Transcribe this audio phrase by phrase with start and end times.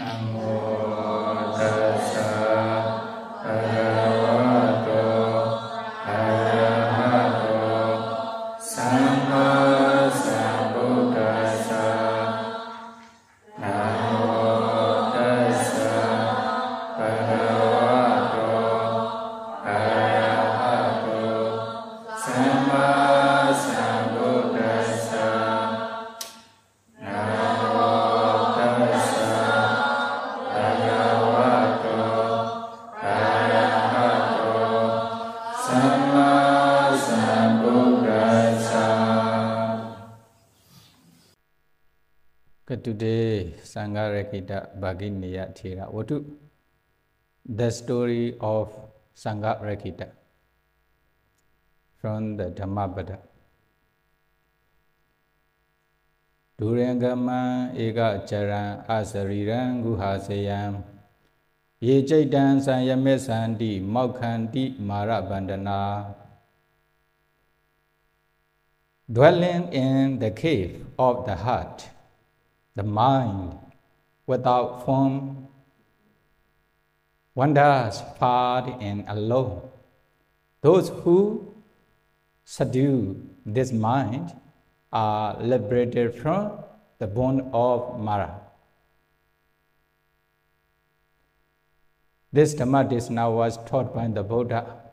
[0.00, 0.67] And.
[43.78, 46.24] Today Sangharakita Bhaginiya Thera Vatu
[47.48, 48.70] the story of
[49.16, 50.08] Sangharakita
[52.00, 53.18] from the Dhammapada
[56.60, 60.82] Durangama Eka Charan Asariran Guhasayam
[61.80, 66.14] Ye Chaitan Sanyamesandi Maukhanti Marabandana
[69.10, 71.88] Dwelling in the cave of the heart
[72.78, 73.58] the mind
[74.28, 75.48] without form
[77.34, 79.62] wanders far and alone.
[80.60, 81.54] Those who
[82.44, 84.34] subdue this mind
[84.92, 86.52] are liberated from
[86.98, 88.40] the bond of Mara.
[92.32, 94.90] This Dhammadesana was taught by the Buddha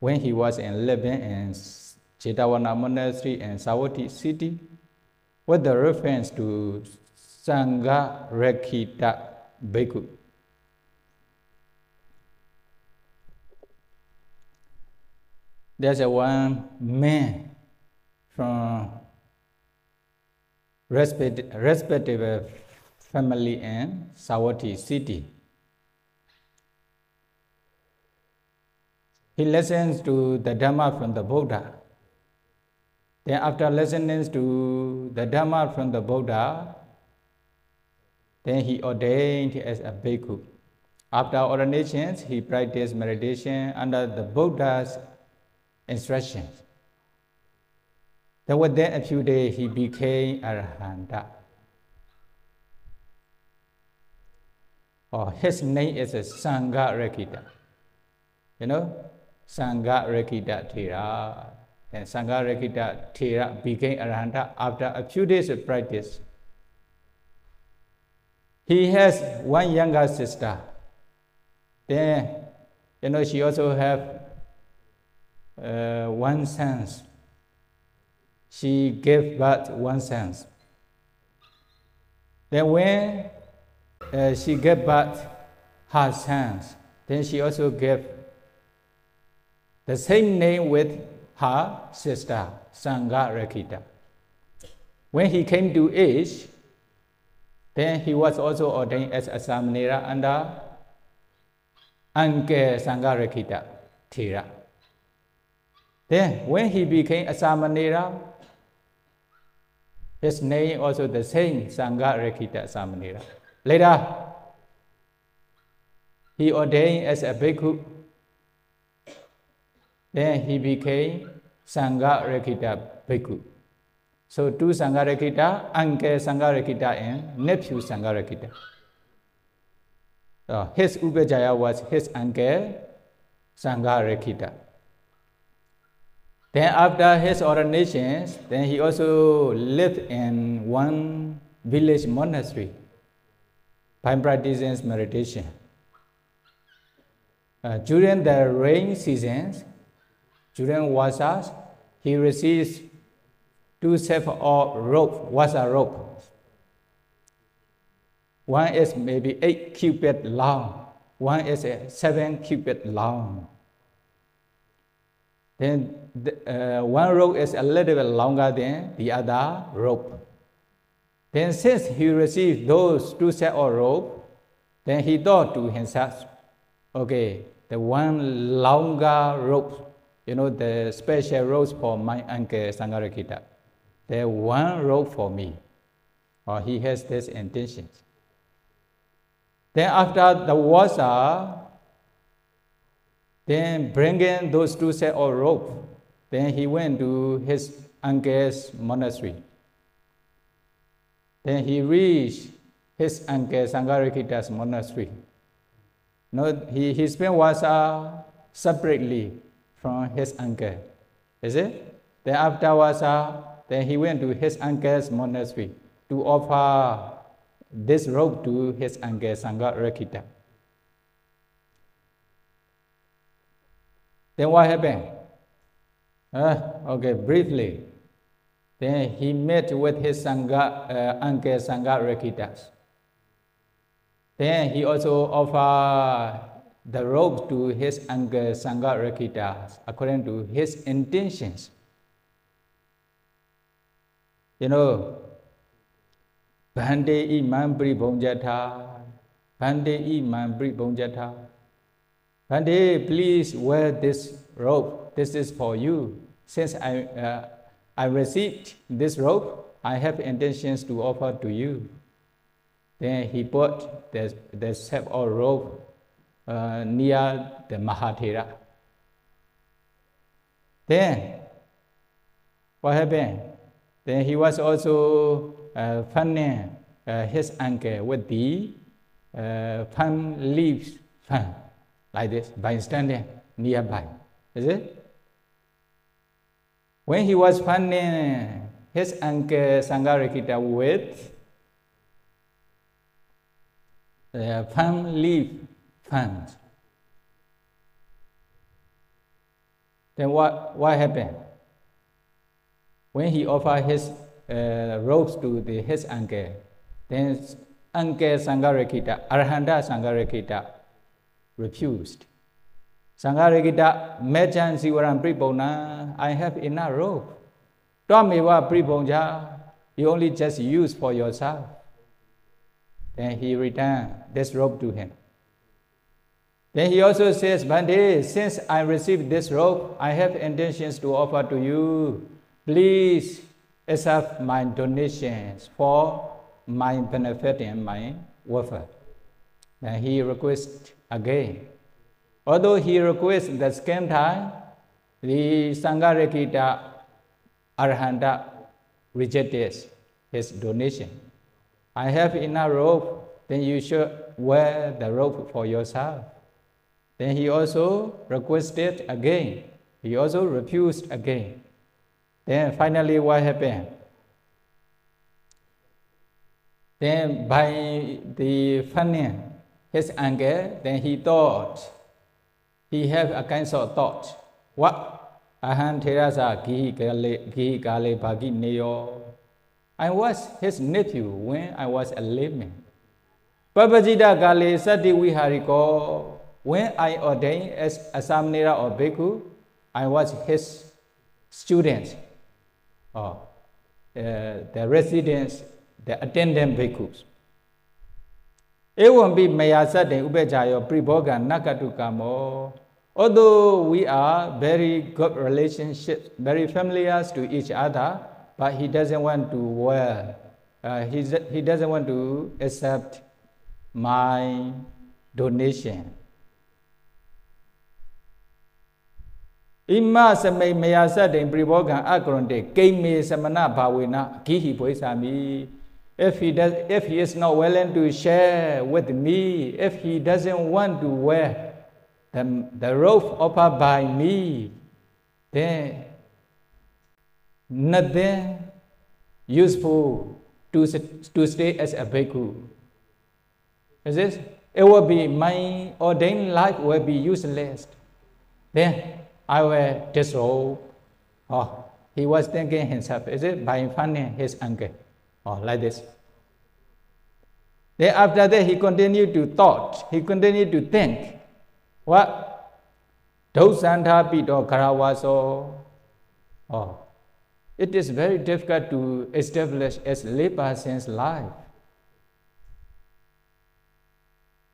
[0.00, 1.54] when he was in living in
[2.20, 4.60] Jetavana Monastery in Savatthi city
[5.46, 6.84] with the reference to
[7.46, 9.18] Sangha Rakhita
[9.64, 10.06] Bhikkhu.
[15.78, 17.50] There's a one man
[18.34, 18.90] from
[20.88, 22.50] respect, respective
[22.98, 25.28] family in Savatthi city.
[29.36, 31.74] He listens to the Dhamma from the Buddha.
[33.24, 36.75] Then after listening to the Dhamma from the Buddha,
[38.46, 40.40] then he ordained as a bhikkhu.
[41.12, 44.98] After ordinations, he practiced meditation under the Buddha's
[45.88, 46.62] instructions.
[48.46, 51.26] Then within a few days, he became Arahanta.
[55.10, 57.42] Or oh, his name is Sangha Rakita.
[58.60, 59.10] You know,
[59.48, 61.50] Sangha Rakita Thera.
[61.92, 66.20] And Sangha Rakita Thera became Arahanta after a few days of practice.
[68.66, 70.58] He has one younger sister.
[71.86, 72.28] Then,
[73.00, 74.22] you know, she also have
[75.62, 76.88] uh, one son.
[78.50, 80.34] She gave birth one son.
[82.50, 83.30] Then when
[84.12, 85.24] uh, she gave birth
[85.88, 86.60] her son,
[87.06, 88.04] then she also gave
[89.84, 91.00] the same name with
[91.36, 93.80] her sister, Sangha Rakita.
[95.12, 96.48] When he came to age,
[97.76, 100.48] then he was also ordained as a Samanera under
[102.16, 103.62] Anke Sangharakkhita
[104.10, 104.44] Thera.
[106.08, 108.18] Then when he became a Samanera,
[110.22, 113.20] his name also the same Sangharakkhita Samanera.
[113.62, 114.24] Later,
[116.38, 117.84] he ordained as a bhikkhu.
[120.14, 121.28] Then he became
[121.66, 123.55] Sangharakkhita bhikkhu.
[124.28, 128.50] So two Sangharakkhita, Anke Sangharakkhita and nephew Sangharakkhita.
[130.46, 132.74] So his Upajaya was his uncle
[133.56, 134.52] Sangharakkhita.
[136.52, 142.70] Then after his ordination, then he also lived in one village monastery
[144.00, 145.44] by practicing meditation.
[147.62, 149.64] Uh, during the rain seasons,
[150.54, 151.50] during wasas,
[152.00, 152.80] he receives
[153.86, 155.30] two sets of rope.
[155.30, 156.20] What's a rope?
[158.46, 160.86] One is maybe eight cubit long.
[161.18, 161.62] One is
[161.94, 163.46] seven cubit long.
[165.58, 170.18] Then the, uh, one rope is a little bit longer than the other rope.
[171.30, 174.28] Then since he received those two sets of rope,
[174.84, 176.24] then he thought to himself,
[176.92, 179.94] okay, the one longer rope,
[180.26, 183.55] you know, the special rope for my uncle Sangharakkhita.
[184.08, 185.56] There one rope for me.
[186.46, 187.88] Or he has this intention.
[189.72, 191.54] Then after the water,
[193.46, 195.84] then bringing those two set of rope,
[196.30, 199.34] then he went to his uncle's monastery.
[201.44, 202.48] Then he reached
[202.98, 205.10] his uncle Sangharakkhita's monastery.
[206.32, 209.32] No, he, he spent Vasa separately
[209.76, 210.74] from his uncle.
[211.42, 211.94] Is it?
[212.24, 215.72] Then after Vasa, then he went to his uncle's monastery
[216.08, 217.12] to offer
[217.72, 220.22] this robe to his uncle Sangharakkhita.
[224.36, 225.02] Then what happened?
[226.32, 227.80] Uh, okay, briefly.
[228.78, 232.66] Then he met with his Sangha, uh, uncle Sangharakkhitas.
[234.36, 236.40] Then he also offered
[236.84, 241.70] the robe to his uncle Sangharakkhitas according to his intentions.
[244.58, 245.18] You know,
[246.74, 249.00] Bhante Iman Pri Bhonjatha,
[249.60, 251.34] Bhante Iman Pri Bhonjatha.
[252.50, 255.14] Bhante, please wear this robe.
[255.14, 256.22] This is for you.
[256.46, 257.48] Since I, uh,
[257.96, 261.88] I received this robe, I have intentions to offer to you.
[262.98, 265.80] Then he put the, the set or robe
[266.48, 268.46] uh, near the Mahathera.
[270.86, 271.40] Then,
[272.80, 273.40] what happened?
[274.06, 278.70] Then he was also uh, uh, his uncle with the
[279.36, 280.92] uh, palm leaves
[281.28, 281.52] fan,
[282.14, 283.24] like this, by standing
[283.56, 284.04] nearby.
[284.54, 285.12] Is it?
[287.04, 291.32] When he was fanning his uncle Sangharakkhita with
[294.32, 295.50] uh, fan leaf
[296.02, 296.54] fans,
[300.14, 301.45] then what, what happened?
[303.16, 304.10] When he offered his
[304.50, 306.52] uh, robes to the, his uncle,
[307.08, 307.40] then
[307.94, 310.66] uncle Sangharakkhita, Arhanta Sangharakkhita,
[311.56, 312.26] refused.
[313.18, 317.40] Sangharakkhita, Mechan Siwaram Pripona, I have enough rope.
[318.06, 319.60] Twamewa Priponja,
[319.96, 321.64] you only just use for yourself.
[323.16, 325.10] Then he returned this robe to him.
[326.74, 331.48] Then he also says, Bhante, since I received this robe, I have intentions to offer
[331.48, 332.35] to you.
[332.66, 333.42] Please
[333.86, 336.32] accept my donations for
[336.66, 338.12] my benefit and my
[338.44, 338.86] welfare.
[339.80, 341.68] Then he requests again.
[342.44, 344.50] Although he requests the second time,
[345.22, 346.80] the Sangharakkhita
[347.78, 348.44] Arhanta
[349.14, 349.72] rejected
[350.32, 351.08] his donation.
[351.94, 356.24] I have enough rope, then you should wear the rope for yourself.
[357.16, 359.64] Then he also requested again.
[360.02, 361.62] He also refused again.
[362.46, 363.88] Then finally, what happened?
[366.98, 369.42] Then by the funding,
[369.92, 371.82] his anger, then he thought
[372.90, 374.24] he have a kind of thought.
[374.74, 375.12] What?
[375.62, 379.22] Ahan Terasa Gihi Gale Bhagi Neo.
[379.98, 382.72] I was his nephew when I was a layman.
[383.74, 386.38] Babajita Gale Sati Vihariko.
[386.62, 389.42] When I ordained as a Samnera or Bhikkhu,
[389.94, 390.92] I was his
[391.50, 392.16] student
[393.16, 393.34] uh,
[394.14, 395.62] the residents,
[396.04, 397.24] the attendant bhikkhus.
[398.96, 402.72] Evambi mayasatin upechayo pribhoga nakatu kamo.
[403.16, 408.20] Although we are very good relationships, very familiar to each other,
[408.58, 410.36] but he doesn't want to wear.
[410.84, 413.22] Uh, he doesn't want to accept
[413.94, 414.70] my
[415.34, 416.12] donation.
[419.89, 425.37] ဣမစမိတ်မယာစတေပရိဘောဂံအကရွန်တေကိမေသမနဘာဝေနဂိဟိဘွေစာမိ
[426.27, 429.39] if he does if he is not willing to share with me
[429.87, 431.49] if he doesn't want to wear
[432.33, 432.43] the,
[432.83, 434.71] the robe offered by me
[435.55, 436.05] then
[437.67, 438.59] nothing
[439.47, 440.03] useful
[440.71, 440.79] to,
[441.35, 442.45] to stay as a bhikkhu
[444.05, 444.33] is this
[444.73, 447.87] it will be my ordained life will be useless
[448.73, 448.91] then
[449.48, 450.78] i will disrobe
[451.50, 451.84] oh
[452.14, 454.90] he was thinking himself is it by finding his uncle
[455.46, 456.02] or like this.
[457.96, 461.38] Then after that, he continued to thought, he continued to think.
[462.04, 462.52] What?
[463.54, 465.72] Dosanta pito karavaso.
[466.68, 466.98] Oh,
[467.78, 471.52] it is very difficult to establish as lay person's life.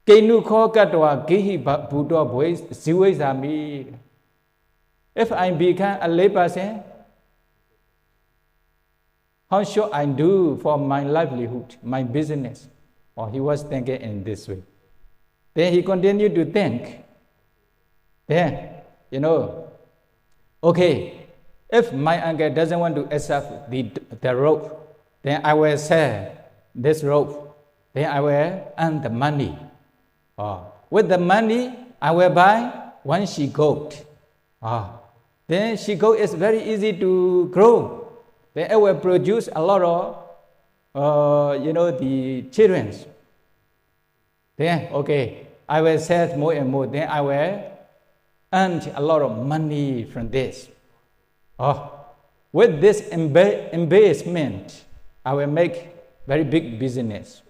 [0.06, 3.94] Kenu kho katwa gehi buddha boy ziwezami.
[5.14, 6.82] If I become a lay person,
[9.50, 12.68] how should I do for my livelihood, my business?
[13.14, 14.62] Or he was thinking in this way.
[15.54, 17.04] Then he continued to think.
[18.26, 18.70] Then,
[19.10, 19.68] you know,
[20.64, 21.26] okay,
[21.68, 23.90] if my uncle doesn't want to accept the,
[24.20, 26.32] the rope, then I will sell
[26.74, 27.52] this rope
[27.92, 29.58] then I will earn the money.
[30.38, 34.02] Oh, with the money, I will buy one she goat.
[34.62, 35.00] Oh,
[35.46, 38.08] then she goat is very easy to grow.
[38.54, 40.16] Then it will produce a lot of,
[40.94, 42.94] uh, you know, the children.
[44.56, 46.86] Then, okay, I will sell more and more.
[46.86, 47.64] Then I will
[48.52, 50.68] earn a lot of money from this.
[51.58, 51.90] Oh,
[52.52, 54.84] with this embarrassment,
[55.24, 55.88] I will make
[56.26, 57.40] very big business.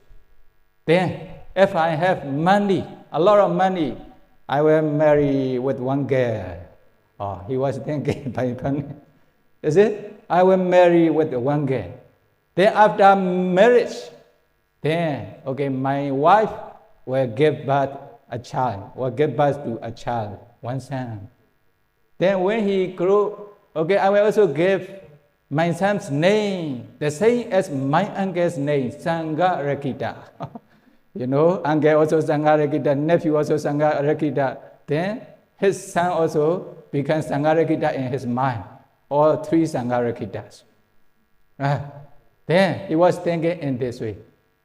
[0.86, 3.96] Then, if I have money, a lot of money,
[4.48, 6.61] I will marry with one girl.
[7.22, 8.50] Oh, he was thinking by
[9.62, 10.18] Is it?
[10.28, 11.86] I will marry with one girl.
[12.56, 13.94] Then after marriage,
[14.82, 16.50] then okay, my wife
[17.06, 17.94] will give birth
[18.28, 20.36] a child, will give birth to a child,
[20.66, 21.30] one son.
[22.18, 23.38] Then when he grew,
[23.76, 24.90] okay, I will also give
[25.48, 30.16] my son's name, the same as my uncle's name, Sangharakkhita.
[31.14, 34.58] you know, uncle also Sangharakkhita, nephew also Sangharakkhita.
[34.88, 35.22] Then
[35.60, 38.62] his son also becomes Sangharakkhita in his mind.
[39.08, 40.62] All three Sangharakkhitas.
[41.58, 41.80] Uh,
[42.46, 44.16] then he was thinking in this way.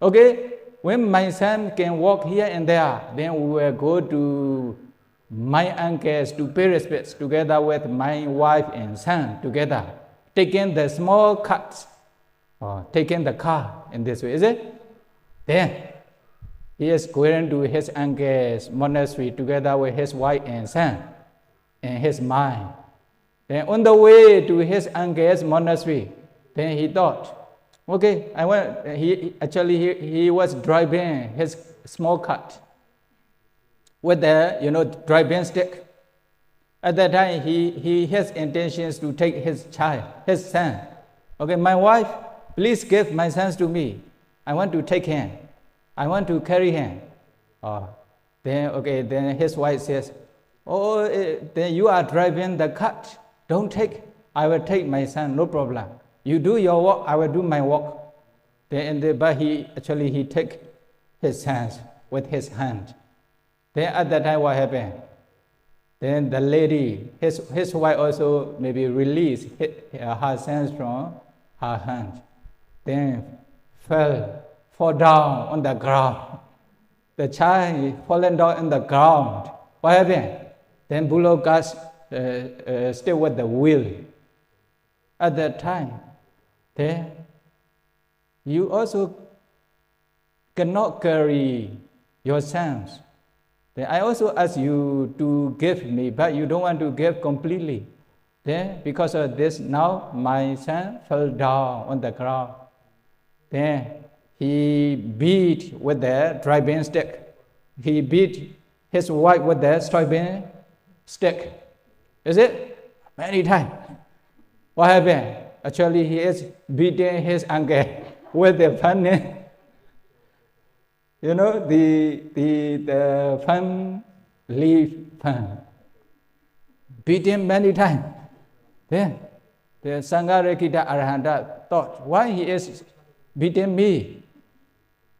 [0.02, 4.78] Okay, when my son can walk here and there, then we will go to
[5.30, 9.84] my uncle's to pay respects together with my wife and son together
[10.38, 11.88] taking the small cuts
[12.60, 14.72] or taking the car in this way, is it?
[15.48, 15.74] Then
[16.78, 21.02] he is going to his uncle's monastery together with his wife and son
[21.88, 22.70] in his mind.
[23.48, 26.12] Then on the way to his uncle's monastery,
[26.54, 27.34] then he thought,
[27.88, 32.60] okay, I want, he actually he, he was driving his small cart
[34.02, 35.86] with the, you know, driving stick.
[36.84, 40.80] At that time, he, he has intentions to take his child, his son.
[41.40, 42.08] Okay, my wife,
[42.56, 44.02] please give my sons to me.
[44.46, 45.32] I want to take him.
[45.96, 47.02] I want to carry him.
[47.64, 47.90] Oh,
[48.44, 50.12] then, okay, then his wife says,
[50.68, 53.18] Oh, eh, then you are driving the cart.
[53.48, 54.02] Don't take.
[54.36, 55.86] I will take my son, no problem.
[56.24, 57.96] You do your work, I will do my work.
[58.70, 60.60] Then, the, but he actually he take
[61.22, 62.94] his sons with his hand.
[63.74, 64.94] Then at that time, what happened?
[66.00, 71.14] Then the lady, his, his wife also maybe released her hands from
[71.62, 72.22] her hand.
[72.84, 73.38] Then
[73.88, 74.44] fell,
[74.78, 76.40] fall down on the ground.
[77.16, 79.50] The child fallen down on the ground.
[79.82, 80.47] What happened?
[80.88, 81.66] Then Bulo got
[82.12, 83.86] uh, uh, still with the will.
[85.20, 86.00] At that time,
[86.76, 87.12] then
[88.46, 89.16] you also
[90.56, 91.72] cannot carry
[92.24, 93.00] your sons
[93.78, 97.86] then I also ask you to give me, but you don't want to give completely.
[98.44, 102.56] Then because of this, now my son fell down on the ground.
[103.52, 104.02] Then
[104.40, 107.38] he beat with the driving stick.
[107.80, 108.58] He beat
[108.90, 110.42] his wife with the driving
[111.08, 111.52] stick.
[112.24, 112.78] Is it?
[113.18, 113.74] Many times.
[114.76, 115.38] What happened?
[115.66, 117.84] Actually, he is beating his uncle
[118.34, 119.34] with the funny eh?
[121.22, 124.04] you know, the, the, the fan
[124.48, 125.58] leaf fan.
[127.04, 128.06] Beat him many times.
[128.88, 129.20] Then
[129.82, 132.84] the Sangharakkhita Arahanta thought, why he is
[133.38, 134.22] beating me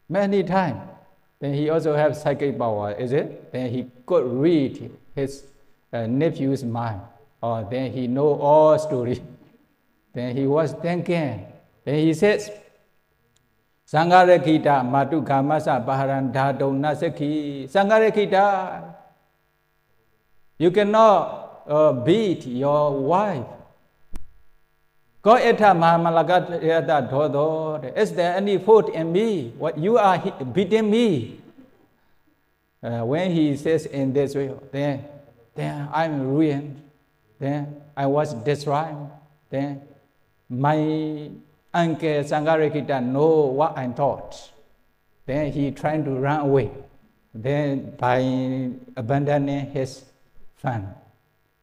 [0.08, 0.82] many times?
[1.40, 3.52] Then he also have psychic power, is it?
[3.52, 5.44] Then he could read his
[6.06, 7.02] nephew's mind,
[7.42, 9.24] or then he know all story.
[10.14, 11.48] Then he was thinking.
[11.86, 12.52] Then he says,
[13.88, 17.64] Sangharakkhita matu kamasa baharan dhadau nasaki.
[17.72, 18.84] Sangharakkhita,
[20.60, 23.48] you cannot uh, beat your wife.
[25.24, 27.96] Ko etha mahamalagat yata.
[27.96, 29.54] Is there any fault in me?
[29.58, 30.20] What you are
[30.54, 31.40] beating me?
[32.84, 35.04] Uh, when he says in this way, then,
[35.58, 36.82] then I'm ruined.
[37.40, 39.10] Then I was destroyed.
[39.50, 39.82] Then
[40.50, 41.30] my
[41.74, 44.52] Uncle Sangharakkhita know what I thought.
[45.26, 46.72] Then he trying to run away.
[47.34, 48.20] Then by
[48.96, 50.06] abandoning his
[50.56, 50.94] fun.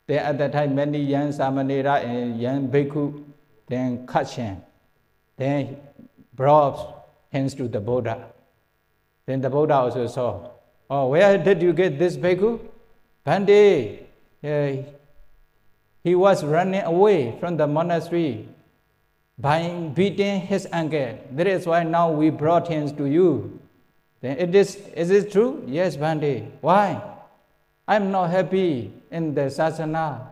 [0.07, 3.25] Then at that time many young Samanera and young Bhikkhu
[3.69, 4.61] then cut him.
[5.37, 5.77] Then
[6.35, 8.27] brought hands to the Buddha.
[9.25, 10.51] Then the Buddha also saw,
[10.91, 12.74] oh, where did you get this Bhikkhu?
[13.27, 14.01] Bhante,
[14.43, 14.83] uh,
[16.03, 18.49] he was running away from the monastery
[19.39, 21.19] by beating his ankle.
[21.33, 23.59] That is why now we brought him to you.
[24.21, 25.65] Then it is, is it true?
[25.67, 26.51] Yes, Bhante.
[26.61, 27.03] Why?
[27.89, 30.27] I'm not happy in the sasana.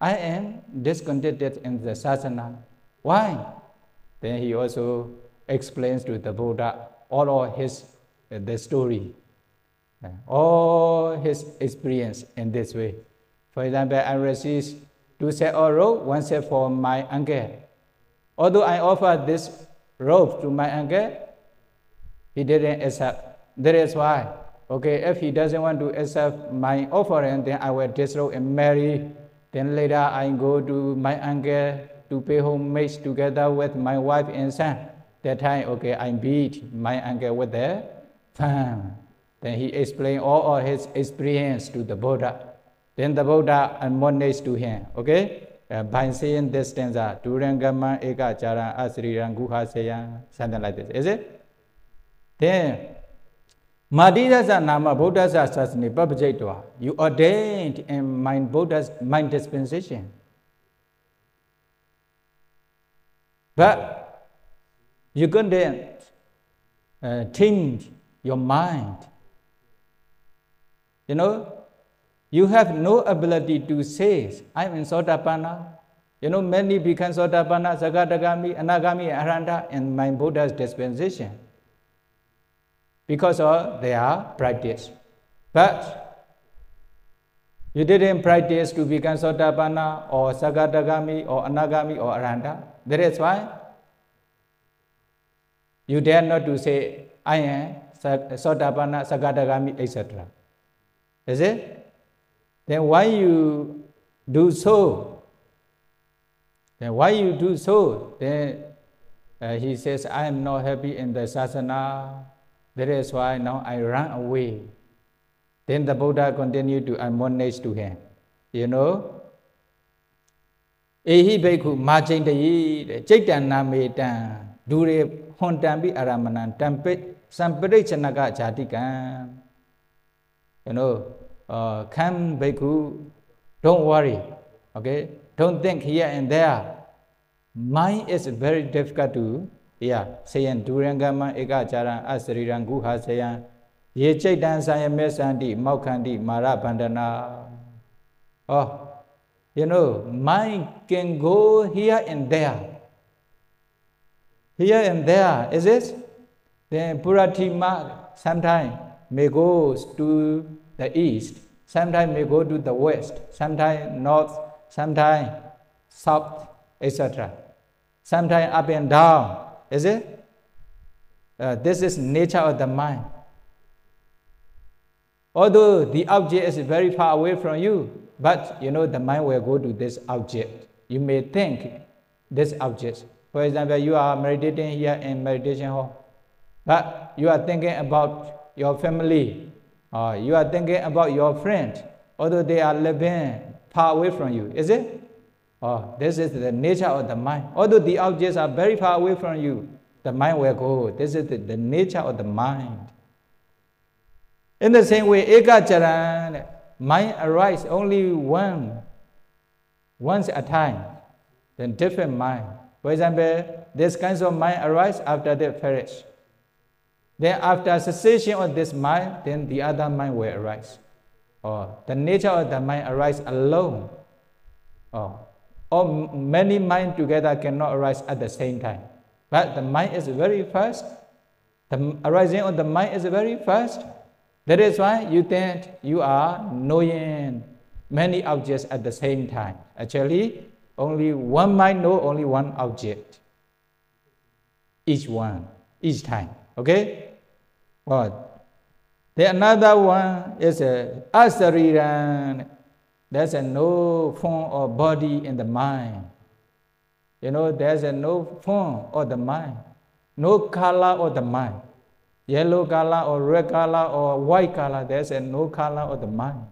[0.00, 2.56] I am discontented in the sasana.
[3.02, 3.38] Why?
[4.20, 5.10] Then he also
[5.48, 7.84] explains to the Buddha all of his
[8.30, 9.14] the story,
[10.26, 12.94] all his experience in this way.
[13.52, 14.80] For example, I received
[15.18, 17.62] two set of oh, rope, one set for my uncle.
[18.36, 19.50] Although I offered this
[19.98, 21.14] rope to my uncle,
[22.34, 23.38] he didn't accept.
[23.58, 24.26] That is why,
[24.70, 29.10] okay, if he doesn't want to accept my offering, then I will disrobe and marry.
[29.52, 31.78] Then later I go to my uncle
[32.08, 34.78] to pay homage together with my wife and son.
[35.22, 37.84] That time, okay, I beat my uncle with the
[38.34, 39.01] fan.
[39.42, 42.54] Then he explained all of his experience to the Buddha.
[42.96, 45.48] Then the Buddha admonished to him, okay?
[45.68, 50.90] Uh, by saying this stanza, Durangama Eka Charan Asri Ranguha Seya, something like this.
[50.94, 51.44] Is it?
[52.38, 52.88] Then,
[53.92, 60.10] Madhidasa Nama Buddhasa Sasani Papajaitwa, you ordained in my Buddha's mind dispensation.
[63.56, 64.28] But
[65.14, 65.88] you couldn't
[67.02, 67.90] uh, change
[68.22, 68.98] your mind.
[71.12, 71.52] You know,
[72.30, 75.76] you have no ability to say, I'm in Sotapanna.
[76.22, 81.38] You know, many become Sotapanna, Sagadagami, Anagami, Aranda in my Buddha's dispensation
[83.06, 84.90] because of their practice.
[85.52, 86.32] But
[87.74, 92.64] you didn't practice to become Sotapanna or Sagadagami or Anagami or Aranda.
[92.86, 93.48] That is why
[95.86, 100.26] you dare not to say, I am Sotapanna, Sagadagami, etc.
[101.26, 101.82] Is it?
[102.66, 103.84] then why you
[104.30, 105.22] do so?
[106.78, 108.16] Then why you do so?
[108.18, 108.64] Then
[109.40, 112.24] uh, he says, I am not happy in the sasana.
[112.74, 114.62] That is why now I run away.
[115.66, 117.96] Then the Buddha continued to admonish to him.
[118.52, 119.18] You know,
[121.08, 122.42] အေဟိဘိက္ခုမာချိန်တည်း
[122.88, 124.10] တဲ့စိတ်တဏနာမေတံ
[124.70, 124.98] ဒူရေ
[125.38, 126.92] ဟွန်တံပိအာရမဏံတံပိ
[127.36, 128.84] စံပရိစ္ဆနကဇာတိကံ
[130.66, 131.06] you know
[131.48, 133.10] uh, come bhikkhu,
[133.62, 134.18] don't worry,
[134.74, 135.08] okay?
[135.36, 136.76] Don't think here and there.
[137.54, 143.44] Mind is very difficult to, yeah, say in Durangama Ekacharan Asariran Guha Sayan,
[143.94, 147.44] Ye Chaitan Sayame Sandi, Maukandi, Mara Bandana.
[148.48, 148.88] Oh,
[149.54, 152.80] you know, mind can go here and there.
[154.56, 155.94] Here and there, is it?
[156.70, 164.00] Then Puratima sometimes may go to the east, sometimes may go to the west, sometimes
[164.00, 164.32] north,
[164.70, 165.30] sometimes
[165.88, 166.48] south,
[166.80, 167.30] etc.
[168.02, 170.24] Sometimes up and down, is it?
[171.38, 173.04] Uh, this is nature of the mind.
[175.34, 179.40] Although the object is very far away from you, but you know the mind will
[179.40, 180.68] go to this object.
[180.88, 181.82] You may think
[182.30, 183.04] this object.
[183.30, 186.06] For example, you are meditating here in meditation hall,
[186.64, 189.50] but you are thinking about your family,
[189.92, 191.82] uh, you are thinking about your friend,
[192.18, 195.00] although they are living far away from you, is it?
[195.60, 197.48] Oh, this is the nature of the mind.
[197.54, 199.68] Although the objects are very far away from you,
[200.02, 200.90] the mind will go.
[200.90, 202.88] This is the, the nature of the mind.
[204.60, 206.46] In the same way, ekacharan,
[206.78, 208.82] mind arises only one,
[209.98, 210.84] once a time,
[211.56, 212.44] then different mind.
[212.82, 216.02] For example, this kinds of mind arise after they perish.
[217.18, 220.78] Then after cessation of this mind, then the other mind will arise.
[221.42, 223.90] Or the nature of the mind arise alone.
[224.92, 225.20] Or,
[225.70, 228.80] or many minds together cannot arise at the same time.
[229.30, 230.84] But the mind is very fast.
[231.70, 233.80] The arising of the mind is very fast.
[234.46, 237.44] That is why you think you are knowing
[237.88, 239.56] many objects at the same time.
[239.78, 240.44] Actually,
[240.76, 243.20] only one mind know only one object.
[244.84, 245.46] Each one,
[245.80, 246.30] each time.
[246.58, 247.10] Okay?
[247.84, 248.46] What?
[249.14, 252.48] The another one is a asariran.
[253.10, 256.08] There's a no form or body in the mind.
[257.20, 259.56] You know, there's a no form of the mind,
[260.16, 261.60] no color of the mind.
[262.26, 266.46] Yellow color or red color or white color, there's a no color of the mind.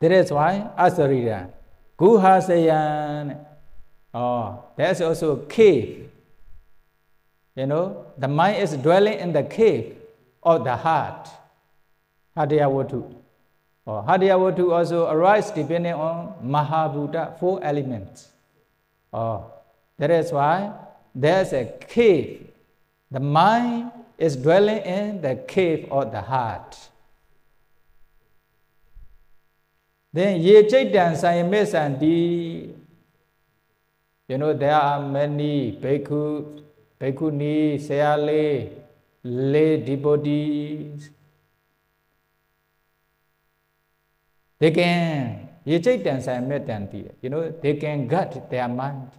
[0.00, 1.50] That is why asariran.
[1.98, 3.44] Guhasayan.
[4.12, 6.05] Oh, there's also cave
[7.56, 9.96] you know, the mind is dwelling in the cave
[10.42, 11.28] of the heart.
[12.36, 13.14] Hadiyawatu.
[13.86, 18.28] Or Hadiyawatu also arises depending on Mahabhuta, four elements.
[19.12, 19.50] Oh,
[19.96, 20.70] that is why
[21.14, 22.46] there's a cave.
[23.10, 26.76] The mind is dwelling in the cave of the heart.
[30.12, 32.74] Then ye chaitan sayamesandi.
[34.28, 36.65] You know, there are many bhikkhus
[36.99, 38.57] ဘိက္ခုနီဆရာလေး
[39.23, 41.09] lay devotees.
[44.59, 45.79] They can, you
[47.29, 49.09] know, they can gut their mind.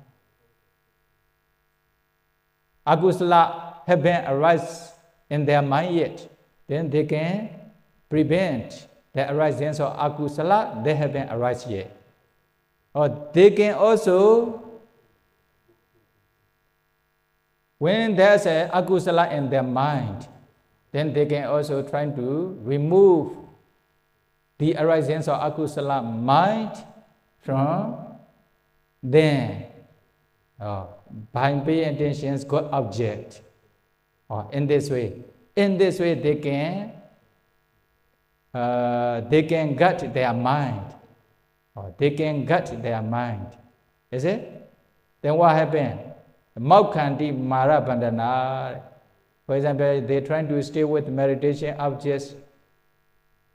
[2.86, 4.92] Agusala haven't arise
[5.30, 6.28] in their mind yet,
[6.66, 7.48] then they can
[8.08, 11.96] prevent the arising of akusala, they haven't arise yet.
[12.94, 14.62] Or they can also
[17.77, 20.27] When there's a akusala in their mind,
[20.91, 23.37] then they can also try to remove
[24.57, 26.71] the arisings of akusala mind
[27.39, 27.97] from
[29.03, 29.63] them
[30.59, 30.85] uh,
[31.31, 33.41] by paying attention to God object.
[34.29, 35.13] Or uh, in this way,
[35.55, 36.91] in this way they can
[38.53, 40.95] uh, they can gut their mind.
[41.75, 43.55] Or uh, they can gut their mind.
[44.11, 44.71] Is it?
[45.21, 46.06] Then what happened?
[46.59, 48.81] Maukhanti Mara Bandhana.
[49.45, 52.35] For example, they're trying to stay with meditation objects.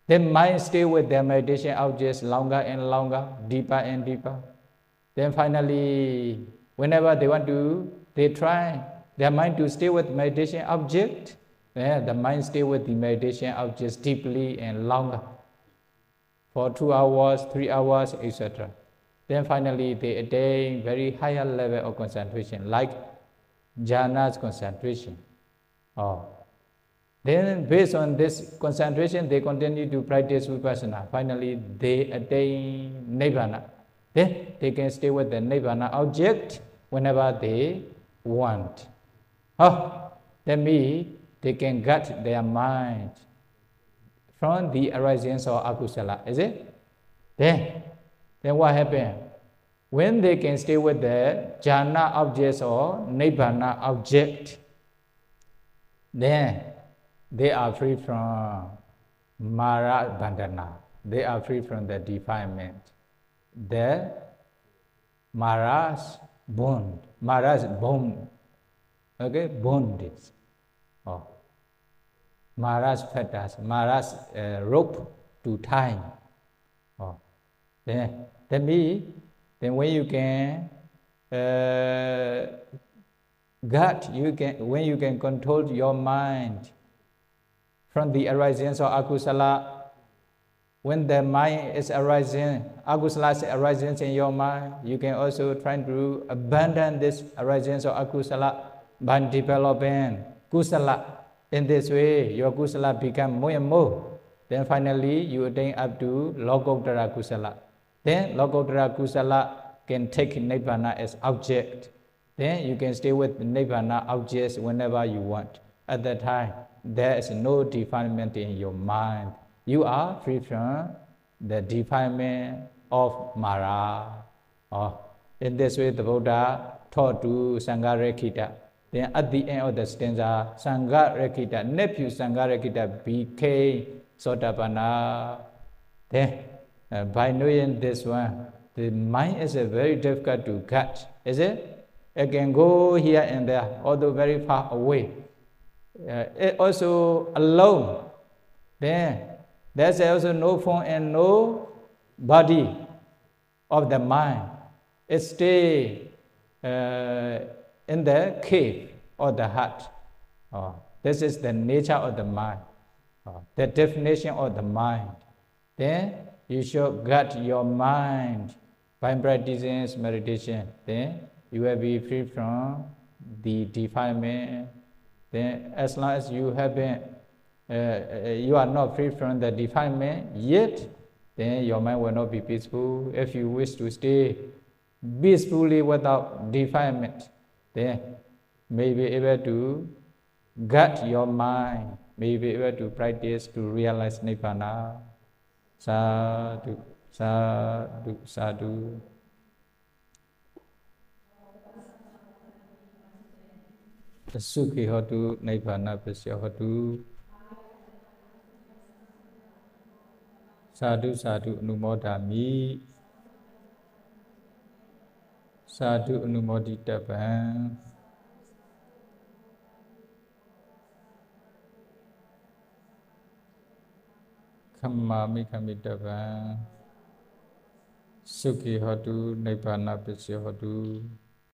[0.06, 4.36] Their mind stay with their meditation objects longer and longer, deeper and deeper.
[5.14, 8.80] Then finally, whenever they want to, they try
[9.16, 11.36] their mind to stay with meditation object.
[11.74, 15.20] Yeah, the mind stay with the meditation objects deeply and longer.
[16.52, 18.70] For two hours, three hours, etc.
[19.28, 22.90] Then finally, they attain very higher level of concentration, like
[23.80, 25.16] jhana's concentration.
[25.96, 26.26] Oh.
[27.24, 31.08] Then, based on this concentration, they continue to practice vipassana.
[31.10, 33.62] Finally, they attain nibbana.
[34.12, 37.82] Then they can stay with the nibbana object whenever they
[38.24, 38.86] want.
[39.58, 40.12] Oh,
[40.44, 43.12] that means they can gut their mind
[44.38, 46.26] from the arisings of akusala.
[46.26, 46.74] Is it?
[47.36, 47.82] Then
[48.42, 49.14] then what happened?
[49.90, 54.58] When they can stay with the jhana objects or nibbana object,
[56.12, 56.62] then
[57.30, 58.70] they are free from
[59.38, 60.68] mara bandhana.
[61.04, 62.80] They are free from the defilement.
[63.68, 64.12] The
[65.34, 68.28] maras bond, maras bond,
[69.20, 70.32] okay, bondage.
[71.06, 71.26] Oh.
[72.56, 75.12] Maras fetters, maras uh, rope
[75.44, 75.98] to tie.
[76.98, 77.16] Oh.
[77.84, 79.08] Then, that means,
[79.64, 80.68] then when you can
[81.32, 82.52] uh,
[83.64, 86.68] gut, you can when you can control your mind
[87.88, 89.88] from the arisings of akusala.
[90.82, 95.80] When the mind is arising, akusala is arising in your mind, you can also try
[95.80, 98.68] to abandon this arisings of akusala
[99.00, 100.20] by developing
[100.52, 101.24] kusala.
[101.48, 104.20] In this way, your kusala become more and more.
[104.50, 107.71] Then finally, you attain up to lokottara kusala.
[108.04, 109.50] Then Lokottara Kusala
[109.86, 111.90] can take Nibbana as object.
[112.36, 115.58] Then you can stay with Nibbana objects whenever you want.
[115.88, 116.52] At that time,
[116.84, 119.32] there is no defilement in your mind.
[119.64, 120.90] You are free from
[121.40, 124.24] the defilement of Mara.
[124.72, 124.98] Oh,
[125.40, 128.50] in this way, the Buddha taught to Sangharekita.
[128.90, 135.38] Then at the end of the stanza, Sangharekita, nephew Sangharekita became Sotapanna.
[136.10, 136.44] Then
[136.92, 141.88] uh, by knowing this one, the mind is a very difficult to catch, is it?
[142.14, 145.10] It can go here and there, although very far away.
[145.98, 148.04] Uh, it also alone.
[148.78, 149.22] Then
[149.74, 151.68] there's also no form and no
[152.18, 152.76] body
[153.70, 154.50] of the mind.
[155.08, 156.08] It stay
[156.62, 157.38] uh,
[157.88, 159.82] in the cave or the heart.
[160.52, 162.60] Oh, this is the nature of the mind,
[163.26, 165.08] oh, the definition of the mind.
[165.76, 166.14] Then
[166.48, 168.54] you should guard your mind
[169.00, 170.68] by practicing meditation.
[170.86, 172.84] Then you will be free from
[173.42, 174.68] the defilement.
[175.30, 177.00] Then as long as you have been,
[177.68, 180.88] uh, uh, you are not free from the defilement yet,
[181.36, 183.10] then your mind will not be peaceful.
[183.14, 184.36] If you wish to stay
[185.20, 187.28] peacefully without defilement,
[187.72, 188.00] then
[188.68, 189.88] may be able to
[190.66, 195.00] guard your mind, may be able to practice to realize Nibbana.
[195.84, 196.02] သာ
[196.64, 196.72] ဓု
[197.18, 197.34] သာ
[198.04, 198.72] ဓုသာဓု
[204.32, 206.72] သစုခေဟောတုနိဗ္ဗာနပစ္စယဟောတု
[210.78, 212.50] သာဓုသာဓုအနုမောဒာမိ
[215.76, 217.24] သာဓုအနုမောဒိတပံ
[224.84, 226.20] ခမာမိခမိတပံ
[228.38, 230.76] สุขีหตุนิพพานปัจจหตุ